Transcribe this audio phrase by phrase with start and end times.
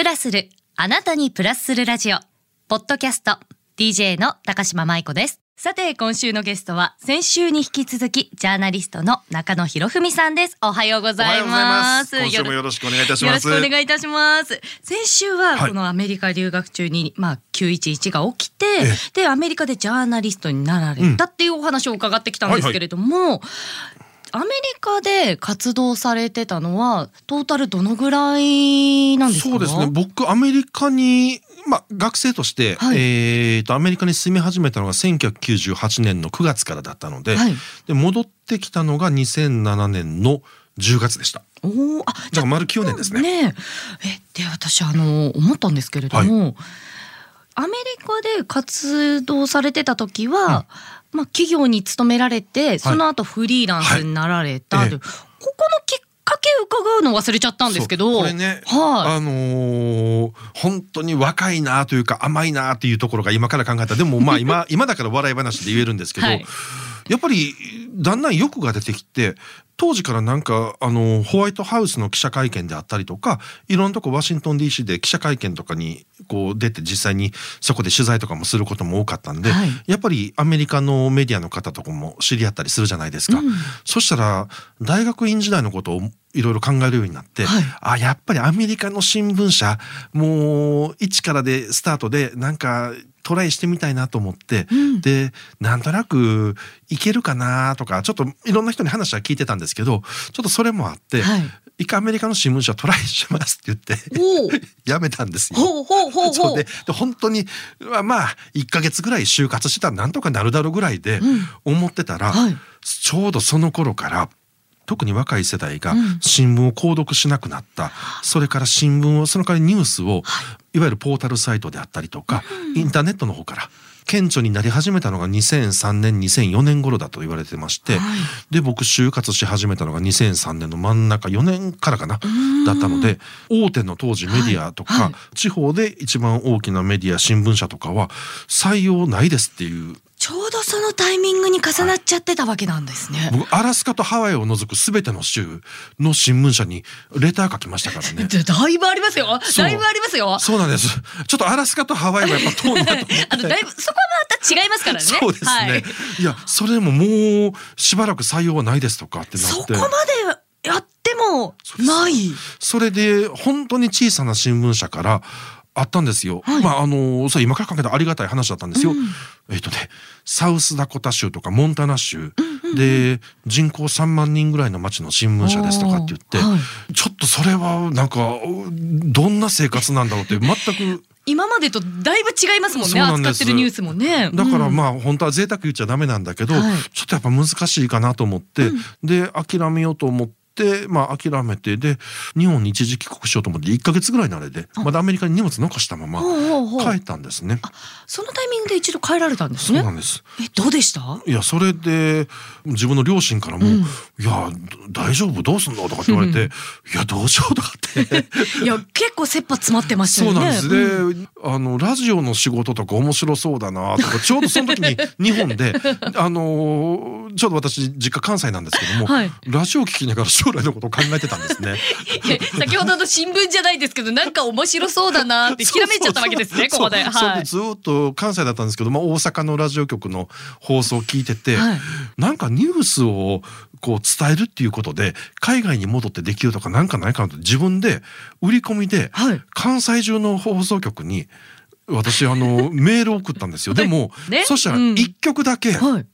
[0.00, 2.16] プラスる、あなたにプラスするラジオ、
[2.68, 3.32] ポッドキャスト、
[3.76, 5.42] DJ の高島舞子です。
[5.58, 10.56] さて、今週のゲストは、先週に引き続き、ジャーナリストの中野博文さんです。
[10.62, 12.16] おはようございます。
[12.16, 13.60] 今週もよろしくお願いいたしよろします。
[13.60, 14.58] くお願いいたします。
[14.82, 23.42] 先週ははいこのアメリカ留学中に、まあ911が起きてえ、でアメリカでジャーナリストになられたっていうお話を伺ってきたんですけれども、
[24.32, 29.50] アメリカで活動されてたのはトータルどのぐらいなんですか？
[29.50, 29.86] そうですね。
[29.86, 37.54] 僕アメリカにまあ学生として、はいえーとアメリカに住み始めたのが1998年の9月からだったので、はい
[37.86, 40.42] で戻ってきたのが2007年の
[40.78, 41.42] 10月でした。
[41.62, 43.20] おお、あ、だから丸9年ですね。
[43.20, 43.54] ね
[44.02, 46.56] ええで私あの思ったんですけれども、
[47.54, 50.64] アメリカで活動されてた時は、
[51.12, 54.98] まあ企業に勤められてその後フリーランスになられた、はいええ
[55.40, 63.86] ここのきっかけ伺うの忘れちゃったんですけどこれね、はい、あのー本当に若いなというか甘いなというところが今から考えた。
[63.86, 66.44] らでもまあ今今だから笑い話で言えるんですけど、はい
[67.10, 67.54] やっぱり
[67.92, 69.34] だんだん欲が出てきて
[69.76, 79.70] 当時からなんかあのホワイトハウスの記者会見であったりとかいろんなとこワシントン DC で記者会見とかにこう出て実際にそこで取材とかもすることも多かったんで、はい。
[79.86, 83.38] やっぱりアメリカのメディアの方とかも知り合ったりするじゃないですか。
[83.38, 83.52] うん。
[83.86, 84.48] そしたら
[84.82, 86.02] 大学院時代のことを
[86.34, 87.64] いろいろ考えるようになって、はい。
[87.80, 89.78] あやっぱりアメリカの新聞社
[90.12, 92.92] もう一からでスタートでなんか
[93.22, 95.00] トライしてみたいなと思って、うん。
[95.00, 96.54] でなんとなく
[96.88, 101.42] いけるかなとかちょっといろんな人に話は聞いてたんですけどちょっとそれもあって、はい。
[101.78, 104.50] 一回アメリカの新聞社トライしますって言っておお。
[104.84, 105.58] 辞めたんですよ。
[105.58, 106.34] ほうほうほうほう。
[106.34, 107.46] そうでで本当に
[107.80, 111.48] まあまあ1ヶ月ぐらい就活してたらなんとかなるだろうぐらいでうん。
[111.64, 112.56] 思ってたら、はい。
[112.82, 114.28] ちょうどその頃から
[114.90, 116.18] 特に若い世代がうん。
[116.20, 120.24] 新聞を購読しなくなった、それから新聞をその代わりニュースを、
[120.72, 122.42] い、わゆるポータルサイトであったりとか、
[122.74, 123.70] インターネットの方から
[124.06, 128.20] 顕著になり始めたのが2003年2004年頃だと言われてまして、はい。
[128.50, 132.64] で僕就活し始めたのが2003年の真ん中4年からかなん。
[132.64, 135.02] だったので大手の当時メディアとか、はい。
[135.04, 135.36] はい。
[135.36, 138.08] 地方で一番大きなメディア新聞社とかは
[138.48, 143.30] 採用ないですっていうちょうどそのタイミングに重なっちゃってたわけなんですね。
[143.32, 145.62] 僕アラスカとハワイを除く全ての州
[145.98, 146.84] の新聞社に
[147.18, 148.28] レター書きましたからね。
[148.28, 149.40] でだいぶありますよ。
[149.56, 150.38] だいぶありますよ。
[150.38, 150.88] そうなんです。
[151.26, 153.06] ちょっとアラスカとハワイはやっぱ遠いなと。
[153.30, 155.06] あのだいぶそこはまた違いますからね。
[155.08, 155.50] そうですね。
[155.50, 155.84] はい
[156.18, 157.06] い、やそれでもも
[157.48, 159.54] うしばらく採用はないですとかってなって。
[159.54, 162.34] そこまでやってもない。
[162.58, 165.22] それで本当に小さな新聞社から
[165.80, 166.42] あったんですよ。
[166.44, 168.92] はいまああのそれ今から考えたらありがたい話だったんですよ。
[168.92, 168.96] うん
[169.50, 169.76] えっとね
[170.24, 172.32] サウスダコタ州とかモンタナ州、
[172.76, 176.56] で人口3万人ぐらいの町の新聞社ですとかって言って、は
[176.94, 178.38] ちょっとそれはなんか
[178.70, 183.00] どんな生活なんだろうって全く今までとだいぶ違いますもんね。
[183.00, 184.30] ん扱ってるニュースもね。
[184.32, 186.62] だからあ、まあ本当は贅沢言っちゃダメなんだけど、はい
[186.92, 190.39] ちょっとやっぱ難しいかなと思って、うんで諦めようと思って。
[190.88, 191.98] まあ諦めてで
[192.36, 196.20] 日本に一時帰国しようと思って1ヶ月ぐらいのあれでまだアメリカに荷物残したまま
[196.82, 197.60] 帰ったんですね。
[198.06, 199.78] そのタイミングで一度帰られたんですね？
[199.80, 199.92] そうな。
[199.92, 200.22] んです。
[200.40, 201.00] えどうでした？
[201.26, 202.28] いやそれで
[202.64, 203.84] 自分の両親からも「うんい
[204.24, 204.50] や
[204.90, 205.42] 大丈夫？
[205.42, 206.50] どうすんの?」とかって言われて
[206.94, 208.26] 「いやどうしよう」とかって
[208.62, 210.34] いや結構切羽詰まってましたよね。
[210.34, 210.68] そうなんです。
[210.68, 215.72] で、うんあのラジオの仕事とか面白そうだなとかちょうどその時に 日本で
[216.14, 221.76] あのちょうど私実家関西なんですけども、はいラジオ聞きながら将来のことを考えてたんですね。
[222.58, 227.02] 先ほどの新聞じゃないですけどなんか面白そうだなって ひらめいちゃったわけですねここで。
[227.02, 227.38] はい。
[227.40, 230.28] でずっと関西だったんですけど、まあ、大阪のラジオ局の
[230.60, 231.80] 放送を聞いてて、はい
[232.16, 233.42] なんかニュースを
[233.80, 238.02] こう伝えるっていうことで海外に戻ってできるとかなんかないかなと自分で
[238.42, 241.28] 売り込みではい関西中の放送局に
[241.86, 243.74] 私あの メールを送ったんですよ。
[243.74, 246.06] でも、ねそしたらうん一曲だけ、はい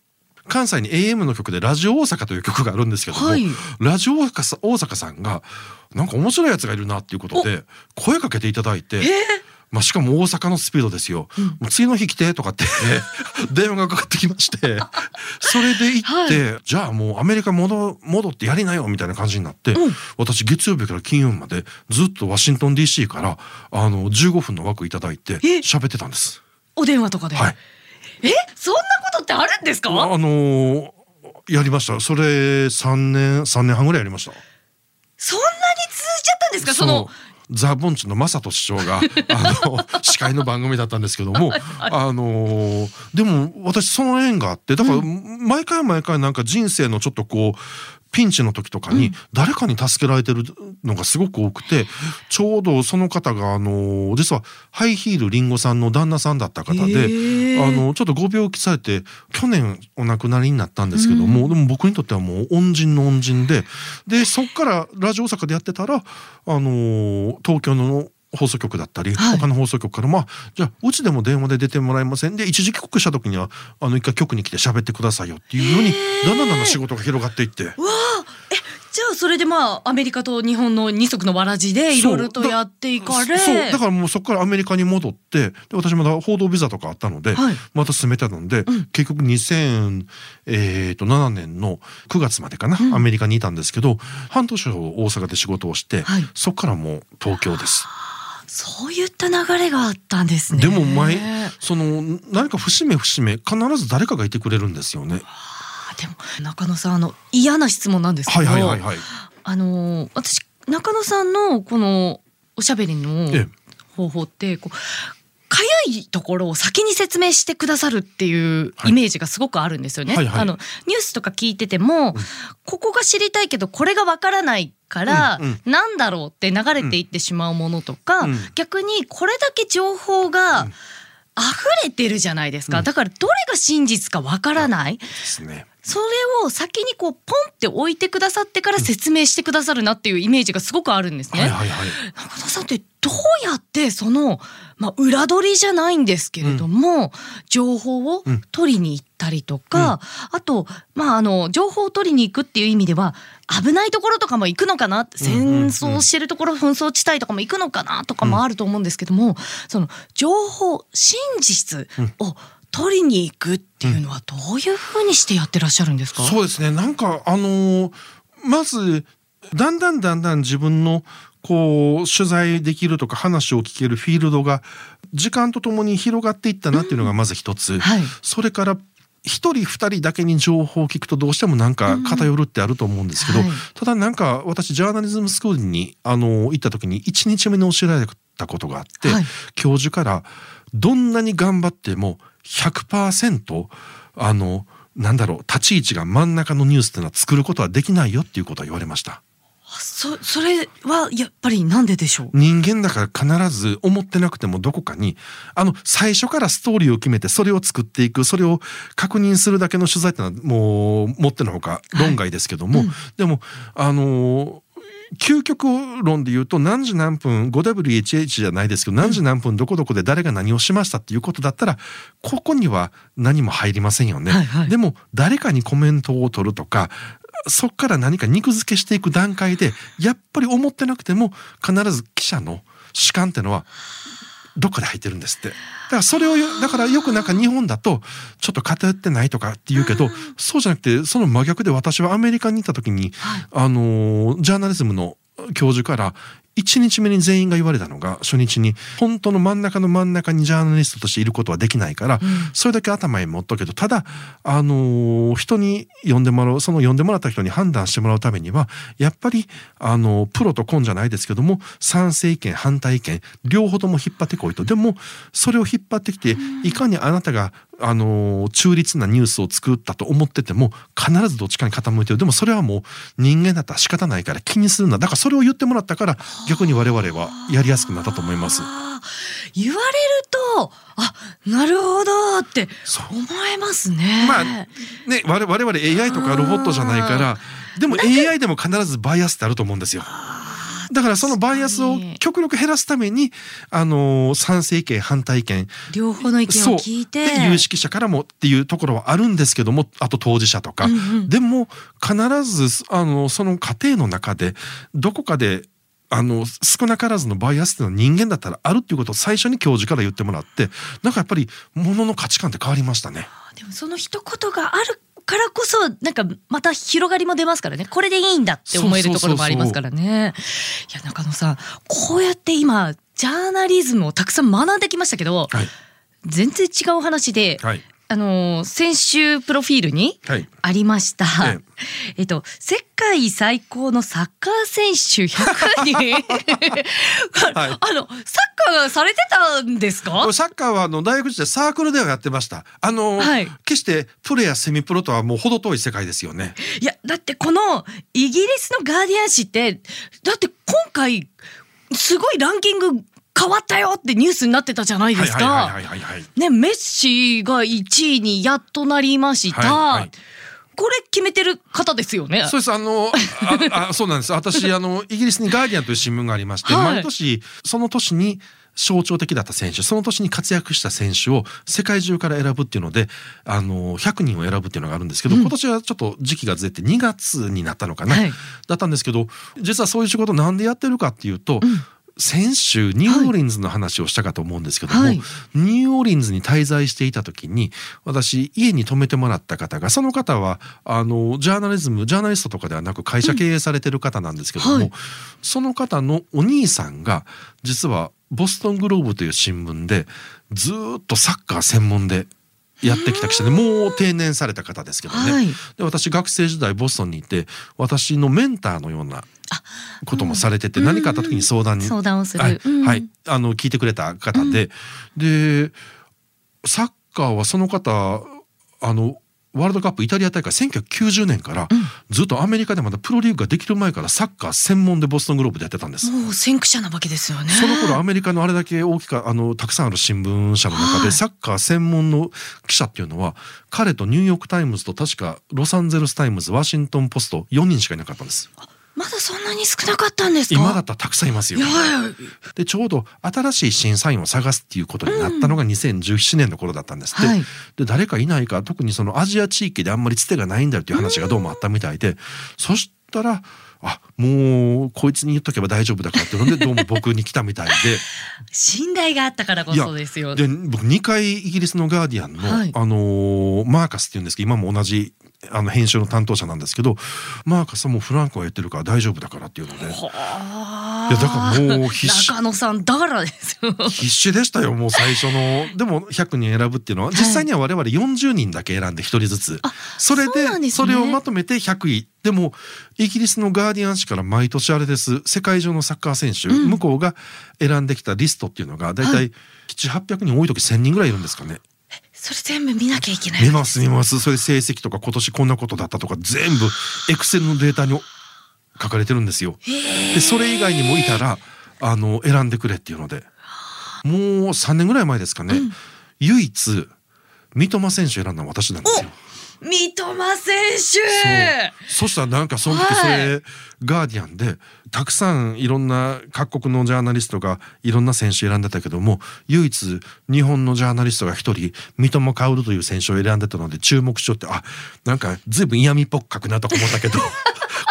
[0.48, 3.44] 関西に AM の曲でラジオ大阪という曲があるんですけども、はい。
[3.80, 5.42] ラジオ大阪さんが
[5.94, 7.64] なんか面白いやつがいるなっていうことで
[7.94, 8.98] 声かけていただいて。
[8.98, 9.04] えー。
[9.70, 11.44] まあ、しかも大阪のスピードですよ、うん。
[11.44, 12.64] もう次の日来てとかって
[13.50, 14.78] 電話がかかってきまして
[15.40, 19.96] それで行って、じゃあもうアメリカ戻戻ってやりなよみたいな感じになって、うん。
[20.16, 23.38] 私月曜日から金曜日までずっとワシントン DC から
[23.70, 26.42] あの15分の枠いただいてえ喋ってたんです。
[26.76, 27.36] お電話とかで？
[27.36, 27.56] はい、
[28.22, 28.80] えそんな
[29.12, 29.90] ことってあるんですか？
[29.90, 30.90] ああのー
[31.48, 32.22] やりましたそれ
[32.66, 34.32] 3年3年半ぐらいやりました。
[35.16, 35.52] そんなに
[35.90, 36.74] 続いちゃったんですか？
[36.74, 37.08] その
[37.50, 38.96] ザ・ボンチの正人師匠が
[39.30, 47.60] あの司会の番組だったんですけども、あのでも私その縁があってだから毎回毎回なんか人生のちょっとこう
[48.10, 50.42] ピンチの時とかに誰かに助けられてる
[50.86, 51.86] のがすごく多くて、
[52.28, 59.02] ちょうどその方があの実はハイヒールりんごさんの旦那さんだった方で、あのちょっとご病気されて
[59.32, 63.64] 去年お亡くなりになったんですけども、でも僕にとってはもう恩人の恩人で
[64.06, 66.02] でそっからラジオ大阪でやってたらあ
[66.46, 73.50] の東京の放送局だったり、はい、他の放送局からまあじゃあうちでも電話で出てもらえませんで一時帰国した時には
[73.80, 75.92] あの一回局に来て喋ってくださいよっていうように
[76.24, 77.72] だんだんだんだん仕事が広がっていって。
[78.96, 91.78] じゃあそれでまあアメリカと日本の二足のわらじでいろいろとやっていかれそうだからもうそこからアメリカに戻ってで私まだ報道ビザとかあったので、はい、また進めてたので、うん、結局2007年の
[92.08, 93.98] 9月までかな、うん、アメリカにいたんですけど
[94.30, 97.84] 半年を大阪で仕事をして、はい、そこからもう東京です。
[98.46, 100.62] そういった流れがあったんですね。
[100.62, 101.18] でも前
[101.60, 105.20] その何か節目節目必ず誰かがいてくれるんですよね。
[105.98, 108.96] でも中野さんあの嫌な質問なんですけど、はいはいはいはい、
[109.44, 112.20] あの私中野さんのこの
[112.56, 113.30] おしゃべりの
[113.96, 114.76] 方法ってこう
[115.48, 120.14] かゆいところを先に説明してくださるっていうイメージがすごくあるんですよね。
[120.14, 120.34] はいはい。
[120.34, 122.14] はい、あのニュースとか聞いてても、うん、
[122.64, 130.66] ここが知りたいけどこれがわからないから、うんうん、なんだろうって流れていってしまうものとか、うん、逆にこれだけ情報が、
[131.38, 134.98] 溢れてるじゃないですか、だからどれが真実かわからない、
[135.42, 136.04] ね、それ
[136.44, 137.18] を先にこうポ
[137.48, 141.48] ンって置いてくださってから説明してくださるなっていうイメージがすごくあるんですね。
[141.48, 144.40] 中田さんってどうやってその、
[144.78, 147.10] まあ、裏取りじゃないんですけれども、うん、
[147.48, 150.00] 情報を取りに行ったりとか、
[150.32, 150.66] うん、あと、
[150.96, 153.14] まあ、あの情報を取りに行くっていう意味では
[153.46, 159.36] 危ないところとかも行くのかな戦争してるところ紛争地帯とかも行くのかなとかもあると思うんですけども、
[159.68, 161.86] その情報真実
[162.18, 162.34] を、
[162.76, 166.70] 取りに行くっていうのはどういうふうにしてやってらっしゃるんですか、そうですね。
[166.70, 167.92] なんかあのー、
[168.44, 169.04] まず
[169.54, 171.02] だんだんだんだん自分の
[171.42, 174.62] こう取材できるとか話を聞けるフィールドが
[175.12, 178.76] 時間とともに広がっていったなっていうのがまず一つ、うんはい、それから
[179.22, 188.06] 一人二人だけに情報を聞くとどうしてもなんか偏るってあると思うんですけど、うんはい、ただなんか私ジャーナリズムスクールにあの行った時に1日目に教えられ
[188.36, 189.24] たことがあって、はい、
[189.54, 190.24] 教授から
[190.74, 193.66] どんなに頑張っても100%
[194.16, 199.22] あのなんだろう立ち位置が真ん中のニュースっていうのは作ることはできないよっていうことは言われました。
[199.68, 202.30] そそれはやっぱりなんででしょう？
[202.32, 205.16] 人間だから必ず思ってなくてもどこかに
[205.54, 208.60] あの最初からストーリーを決めてそれを作っていくそれを
[208.94, 213.40] 確認するだけの取材ってのはもう持ってのほか論外ですけども、はいうん、でも
[213.74, 214.62] あの
[215.18, 215.66] 究極
[216.02, 221.78] 論で言うと何時何分 5WHH じゃないですけど何時何分どこどこで誰が何をしましたっていうことだったら
[222.22, 224.32] ここには何も入りませんよね。
[224.32, 226.90] はいはい、でも誰かにコメントを取るとか
[227.48, 231.32] そこから何か肉付けしていく段階でやっぱり思ってなくても
[231.64, 232.62] 必ず記者の
[232.92, 233.66] 主観ってのは
[234.56, 235.48] どっかで入ってるんですって。
[235.48, 238.00] だからそれをだからよくなんか日本だと
[238.40, 243.12] ちょっと偏ってないとかって言うけどそうじゃなくてその真逆で私はアメリカに行った時に、
[243.52, 245.16] あのジャーナリズムの
[245.54, 246.14] 教授から
[246.56, 254.04] 1日目に全員が言われたのが初日に本当の真ん中の真ん中にジャーナリストとしていることはできないから、うん、それだけ頭に持っとけどただ
[254.42, 258.68] あのー、人に呼んでもらうその呼んでもらった人に判断してもらうためには
[258.98, 259.46] やっぱり
[259.78, 264.64] あのプロとコンじゃないですけども賛成意見反対意見両方とも引っ張ってこいと。
[264.64, 264.94] でも
[265.32, 272.18] それを引っ張ってきていかにあなたがあの中立なニュースを作ったと思ってても必ずどっちかに傾いてる。
[272.18, 272.82] でもそれはもう
[273.18, 274.98] 人間だったら仕方ないから気にするな。
[274.98, 276.16] だからそれを言ってもらったから
[276.48, 278.62] 逆に我々はやりやすくなったと思います。
[279.54, 281.12] 言われるとあ
[281.46, 282.68] なるほどって
[283.10, 283.20] 思
[283.54, 284.26] えますね。
[284.28, 287.36] まあね我々 AI とかロボットじゃないから
[287.78, 290.02] でも AI でも必ずバイアスってあると思うんですよ。
[290.92, 293.32] だからそのバイアスを極力減らすために
[293.70, 297.26] あの賛成意見反対意見両方の意見を聞いて。
[297.26, 301.68] で有識者からもっていうところはあるんですけどもあと当事者とか、うんうん、でも
[302.00, 304.54] 必ずあのその過程の中で
[304.94, 305.62] どこかで
[306.16, 310.70] あの少なからずのバイアスっていうのは人間だったらあるっていうことを最初に教授から言ってもらって
[311.02, 313.28] なんかやっぱりものの価値観って変わりましたね。
[313.54, 320.32] でもその一言があるからこそなんかまた広がりも出ますからねこれでいいんだって思えるところもありますからね。
[320.90, 325.68] いや中野さんこうやって今ジャーナリズムをたくさん学んできましたけど、はい、
[326.24, 331.26] 全然違う話で、はい、あの先週プロフィールにはいありました。
[331.46, 331.58] え
[332.16, 335.94] えっと世界最高のサッカー選手100人、
[337.58, 340.32] はいあのサッカーされてたんですか？
[340.32, 342.64] サッカーはあの大学時代サークルではやってました。
[342.80, 346.54] あの、はい決してプロやセミプロとはもう程遠い世界ですよね。
[346.80, 347.84] いやだってこの
[348.14, 349.80] イギリスのガーディアン紙って
[350.22, 350.54] だって今
[350.92, 351.28] 回
[351.92, 352.90] すごいランキング
[353.38, 355.74] 変わったよってニュースになってたじゃないですか。
[356.36, 359.74] ねメッシが1位にやっとなりました。
[359.74, 360.10] はいはい。
[360.76, 362.46] これ決めてる方ですよね。
[362.48, 362.72] そうです。
[362.72, 363.10] あの
[363.70, 364.32] ああそうなんです。
[364.32, 366.94] 私あの イギリスにガーディアンという新聞がありまして、はい。
[366.96, 368.40] 毎年その年に
[368.76, 373.08] 象徴的だった選手その年に活躍した選手を世界中から選ぶっていうので
[373.46, 375.40] あの100人を選ぶっていうのがあるんですけど、うん。
[375.40, 378.32] 今年はちょっと時期がずれて2月になったのかな、はい。
[378.68, 379.28] だったんですけど
[379.58, 381.82] 実はそういう仕事なんでやってるかっていうと、うん
[382.18, 385.20] 先週ニューオーリンズの話をしたかと思うんですけども、はい。
[385.54, 387.72] ニューオーリンズに滞在していた時に
[388.04, 394.90] 私家に泊めてもらった方がその方はあのジャーナリズムジャーナリストとかではなく会社経営されてる方なんですけども、うんはい。
[395.42, 397.26] その方のお兄さんが
[397.62, 400.06] 実はボストングローブという新聞で
[400.52, 402.26] ずーっとサッカー専門で
[402.82, 405.46] やってきた記者でもう定年された方ですけどね、はい。
[405.76, 409.24] で私学生時代ボストンにいて私のメンターのような
[410.04, 412.44] こともされてて、何かあった時に相談に、相談をする。
[412.44, 412.86] はい、うん。
[412.86, 414.70] はいあの聞いてくれた方で、
[415.16, 415.72] で
[416.64, 418.22] サッカーはその方
[418.80, 419.20] あの
[419.56, 421.68] ワールドカップイタリア大会1990年から
[422.10, 426.10] ずっとアメリカでまだプロリーグができる前からサッカー専門でボストングローブでやってたんです。
[426.10, 427.50] もう先駆者なわけですよね。
[427.50, 432.30] その頃アメリカのあれだけ大きかあのたくさんある新聞社の中はいでサッカー専門の
[432.66, 433.34] 記者っていうのは
[433.70, 438.50] 彼とニューヨーク・タイムズと確かロサンゼルス・タイムズワシントン・ポスト4人しかいなかったんです。
[438.96, 440.60] まだそんなに少なかったんですか？
[440.60, 441.60] 今だったらたくさんいますよ。
[442.54, 447.14] でちょうど新しい審査員を探すっていうことになったのが2017年の頃だったんです。
[447.16, 447.44] って、はい。
[447.76, 452.16] で誰かいないか特にそのアジア地域であんまりつてがないんだよっていう話がどうもあったみたいで、
[452.56, 453.42] そしたら
[453.82, 457.68] あもうこいつに言っとけば大丈夫だからってのでどうも僕に来たみたい
[458.50, 460.34] 信頼があったからこそですよ。
[460.34, 462.70] でで僕2回イギリスの「ガーディアンの」はい。
[462.74, 465.12] あのーマーカスっていうんですけど今も同じ
[465.50, 466.96] あの編集の担当者なんですけど
[467.44, 469.86] マーカスはもうフランクは言ってるから大丈夫だからっていうので。
[469.86, 471.08] はあ。
[471.10, 472.28] いやだからもう必死。
[472.28, 473.72] 中野さんだからですよ。
[473.88, 475.66] 必死でしたよもう最初の。
[475.76, 477.16] でも100人選ぶっていうのははい。
[477.16, 480.70] 実際には我々40人だけ選んで1人ずつ、あそれそうなんでね。
[480.70, 482.08] それをまとめて100位。
[482.22, 482.52] でも
[482.98, 485.22] イギリスのガーディアン紙から毎年あれです。
[485.26, 486.70] 世界中のサッカー選手、うん。
[486.70, 487.14] 向こうが
[487.60, 489.06] 選んできたリストっていうのがだい。
[489.06, 489.32] たい
[489.68, 491.58] 7800人多い時1000人ぐらいいるんですかね
[492.12, 493.42] それ全部見なきゃいけない。
[493.42, 496.66] 見ます見ますそれ成績とか今年こんなことだったとか全部
[497.10, 498.00] エクセルのデータに
[498.80, 499.58] 書かれてるんですよ。
[500.14, 501.38] でそれ以外にもいたら
[501.80, 503.22] あの選んでくれっていうので
[504.04, 505.60] もう3年ぐらい前ですかね、
[506.20, 506.88] 唯一
[507.54, 509.10] 三笘選手選んだのは私なんですよ。
[509.60, 511.72] 三笘選手。
[511.88, 513.42] そうそしたらなんかその時それ、はい
[513.84, 514.56] ガーディアンで
[514.90, 520.00] たくさんいろんな各国のジャーナリストがいろんな選手選んでたけども唯一
[520.30, 524.62] 日本のジャーナリストが一人三笘薫という選手を選んでたので注目しようってあ
[525.04, 527.18] なんか随分嫌味っぽく書くなとか思ったけど。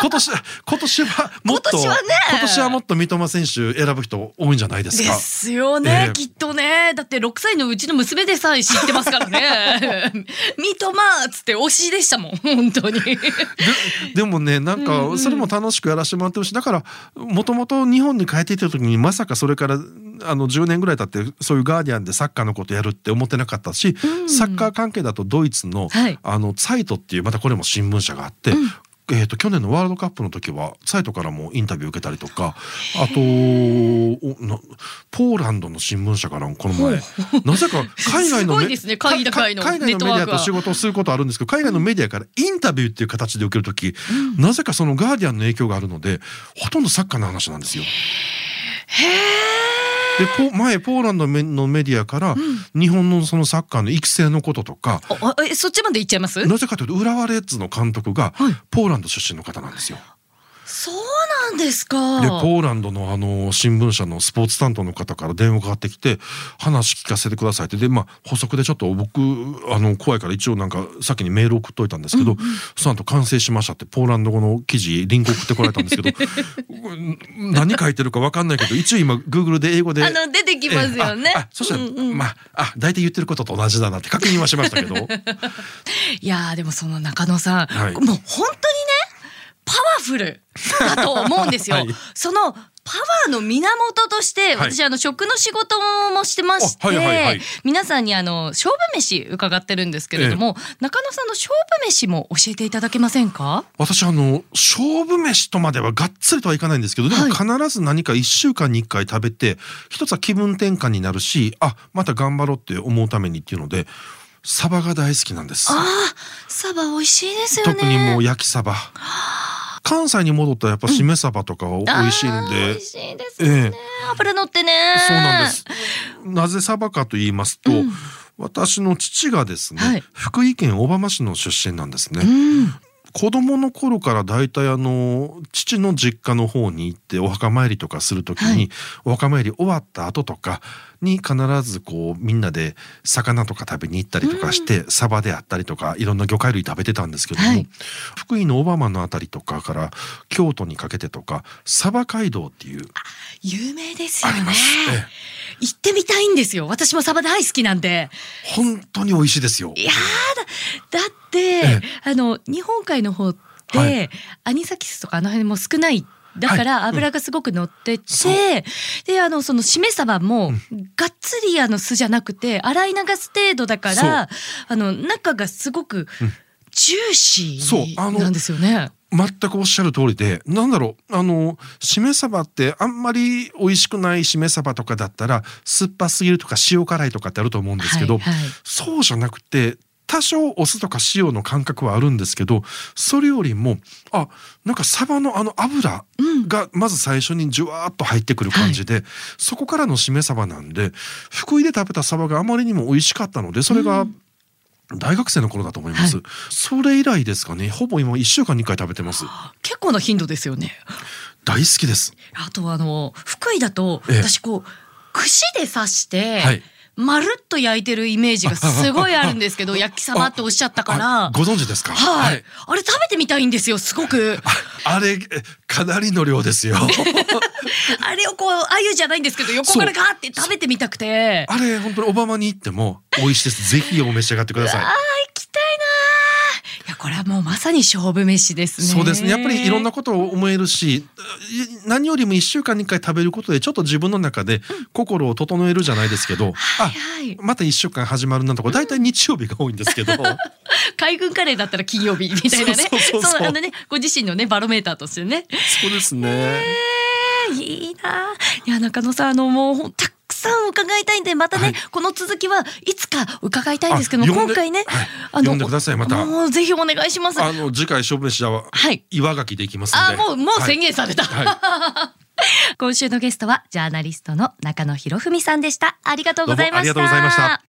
[0.02, 0.32] 今年
[0.66, 2.00] 今年はもっと今年はね。
[2.32, 5.14] 今年はもっと三笘選手選ぶ人多いんじゃないですでか。
[5.16, 6.14] すよね、ええ。
[6.14, 6.94] きっとね。
[6.96, 10.12] だって6歳のうちの娘でさえ知ってますからね。
[10.58, 12.36] 三笘っつって推しでしたもん。
[12.38, 13.02] 本当に。
[13.02, 13.18] で
[14.16, 16.84] でもねなんかそれも楽しくやらせてもらってるしだから
[17.16, 19.80] もともと日本に帰ってきた時にまさかそれから
[20.24, 24.30] あの10年ぐらい経ってそういうガーディアンでサッカーのことやるって思ってなかったし、うん。
[24.30, 26.20] サッカー関係だとドイツの,、はい。
[26.24, 28.52] あのサイトっていうまたこれも新聞社があって。
[28.52, 28.72] うん
[29.12, 32.56] えー、と去年のワールドカップの時はサイトからもインタビュー受けたりとか
[32.96, 36.94] あとポーランドの新聞社からもこの前
[37.46, 43.96] なぜか海外の海外のメディアと仕事をすることあるんですけど海外のメディアからインタビューっていう形で受ける時、
[44.38, 46.20] なぜかそのガーディアンの影響があるので
[46.58, 47.84] ほとんどサッカーの話なんですよ。
[47.84, 49.75] へ
[50.18, 52.36] でポ前ポーランドのメディアから
[52.74, 56.46] 日本のそのサッカーの育成のこととか、ーおえそっちまで行っちゃいます？
[56.46, 58.56] なぜかというと浦和レッズの監督がはい。
[58.72, 59.98] ポーランド出身の方なんですよ。
[60.66, 60.96] そう
[61.52, 62.22] なんですか。
[62.22, 66.18] でポーランドのあの新聞社のスポーツ担当の方から電話がかかってきて
[66.58, 67.78] 話聞かせてくださいって。
[67.78, 69.20] でまあ補足でちょっと僕
[69.72, 72.36] あの怖いから一応なんか先にメール送っといたんですけど、
[72.76, 76.18] その後完成しましたってポーランド語の記事リンク送ってこられたんですけど
[76.68, 77.20] うん
[77.54, 80.04] 何書いてるか分かんないけど一応今 Google で英語で。
[80.04, 82.18] あの出てきますよね、ええああそしたら、うんうん。
[82.18, 84.96] まああ大体言ってることと同じだなって確認はしましたけど。
[86.22, 87.94] いやーでもその中野さん、はい。
[87.94, 88.22] もう本当にね
[89.66, 90.42] パワフル
[90.80, 91.78] だと思うんですよ。
[91.78, 91.88] はい。
[92.14, 92.56] その
[92.88, 94.72] パワーの源として、はい。
[94.72, 95.76] 私あの食の仕事
[96.14, 97.42] もしてまして、あはいはいはい。
[97.64, 101.50] 皆さんにあの勝負飯伺ってるんですけれども、中野さんの勝
[101.82, 103.66] 負飯も教えていただけませんか？
[103.80, 107.32] 私あの勝負飯とまではがっつりとはいかないんですけどでもはい。
[107.32, 109.58] 必ず何か1週間に1回食べて
[109.90, 113.88] 一つは気分転換になるしあまた頑張ろうって思うためにっていうので
[114.44, 115.72] サバが大好きなんです。
[115.72, 115.84] ああ
[116.48, 117.74] サバ美味しいですよね。
[117.74, 118.76] 特にもう焼きサバ
[119.86, 123.74] 関西に戻ったらやっぱしめサバとかは美味しいんあー美で味しいですよね、ええ。
[124.14, 124.96] 油乗ってね。
[125.08, 125.66] そうなんです。
[126.26, 127.92] なぜサバかと言いますと、うん。
[128.40, 130.04] 私の父がですね、はい。
[130.12, 132.74] 福井県小浜市の出身なんですね、うん。
[133.14, 138.70] 子供の頃からだいたいあの父の実家の方に行ってお墓参りとかするときに、はい。
[139.06, 140.62] お墓参り終わった後とか
[141.02, 147.68] に必ずこうみんなで魚とか食べに行ったりとかして、サバであったりとかいろんな魚介類食べてたんですけども、はい。
[148.18, 149.92] 福井の小浜のあたりとかから
[150.30, 152.86] 京都にかけてとかサバ街道っていう
[153.42, 154.40] 有名ですよね。
[154.90, 155.06] ええ。
[155.62, 156.68] 行ってみたいんですよ。
[156.68, 158.10] 私もサバ大好きなんで。
[158.44, 159.74] 本当に美味しいですよ。
[159.76, 159.92] いや
[160.92, 161.82] だって、え。
[162.04, 163.36] あの日本海の方っ
[163.68, 164.10] て、はい。
[164.44, 166.06] アニサキスとかあの辺も少ない
[166.38, 166.90] だからはい。
[166.90, 168.34] 油がすごく乗ってて、そう。
[169.06, 170.52] であのそのしめ鯖も
[170.96, 174.30] がっつりあの酢じゃなくて洗い流す程度だから
[174.68, 176.08] あの中がすごく
[176.72, 177.86] ジューシそう。
[177.98, 178.90] あのーなんですよね。
[179.12, 188.50] 全くおっしゃる通りでなんだろうあのしめ鯖ってあんまり美味しくないしめ鯖とかだったら酸っぱすぎるとか塩辛いとかってあると思うんですけど、はいはい。
[188.64, 192.64] そうじゃなくて多少お酢とか塩の感覚はあるんですけど
[192.96, 193.78] それよりも
[194.12, 194.28] あ
[194.64, 196.36] なんかサバのあの油うん。
[196.48, 199.04] がまず最初にジュワーっと入ってくる感じで、
[199.38, 200.92] そこからのしめ鯖なんで
[201.30, 204.22] 福井で食べたサバがあまりにも美味しかったのでそれが、うん。
[205.00, 207.70] 大学生の頃だと思います、はそれ以来ですかね。
[207.70, 209.26] ほぼ今1週間に1回食べてます。
[209.64, 210.74] 結構な頻度ですよね。
[211.44, 212.14] 大好きです。
[212.36, 214.18] あとあの福井だとええ。
[214.18, 214.64] 私こう
[215.12, 216.62] 串で刺して、はい
[216.96, 221.26] まるっと焼いてるイメージがすごいあるんですけど焼きそばっておっしゃったから。
[221.26, 221.94] あご存知ですか？
[221.94, 224.40] はい、あれ食べてみたいんですよすごく。
[224.86, 225.20] あれえ
[225.68, 226.78] かなりの量ですよ。
[228.02, 231.46] あれをこうあゆじゃないんですけど横からガーって食べてみたくて。
[231.50, 233.70] あれ本当にオバマに行っても美味しいです。
[233.72, 234.82] ぜひお召し上がってください。
[234.82, 234.94] あー行
[235.34, 235.85] きたいな
[237.06, 238.88] これはもうまさに勝負飯ですね。
[238.88, 239.30] そうですね。
[239.30, 241.06] やっぱりいろんなことを思えるしい
[241.86, 246.48] 何よりも1週間に1回食べることでちょっと自分の中で心を整えるじゃないですけど、
[246.80, 247.38] あはい。
[247.40, 250.14] また1週間始まるなとか大体日曜日が多いんですけど。
[250.98, 252.88] 海軍カレーだったら金曜日みたいなね。
[252.90, 253.32] そうそうそう。
[253.34, 255.46] そうあのねご自身のねバロメーターとしてね。
[255.80, 256.28] そうですね。
[256.28, 257.06] えー
[257.54, 258.34] いいな。
[258.66, 260.05] いや中野さんあのもうほんたく
[260.46, 267.42] さん伺いたいんでまたね、はいこの続きはいつか伺いたいんですけど今回ね、はいあの呼んでくださいまたもうぜひお願いします。
[267.42, 269.06] あの次回勝負飯ははい。
[269.10, 271.24] 岩牡蠣でいきますんであもうもうはい宣言された。
[271.24, 272.14] は
[272.78, 275.98] 今週のゲストはジャーナリストの中野博文さんでした。
[276.04, 276.94] ありがとうございました。
[276.94, 277.62] どうもありがとうございました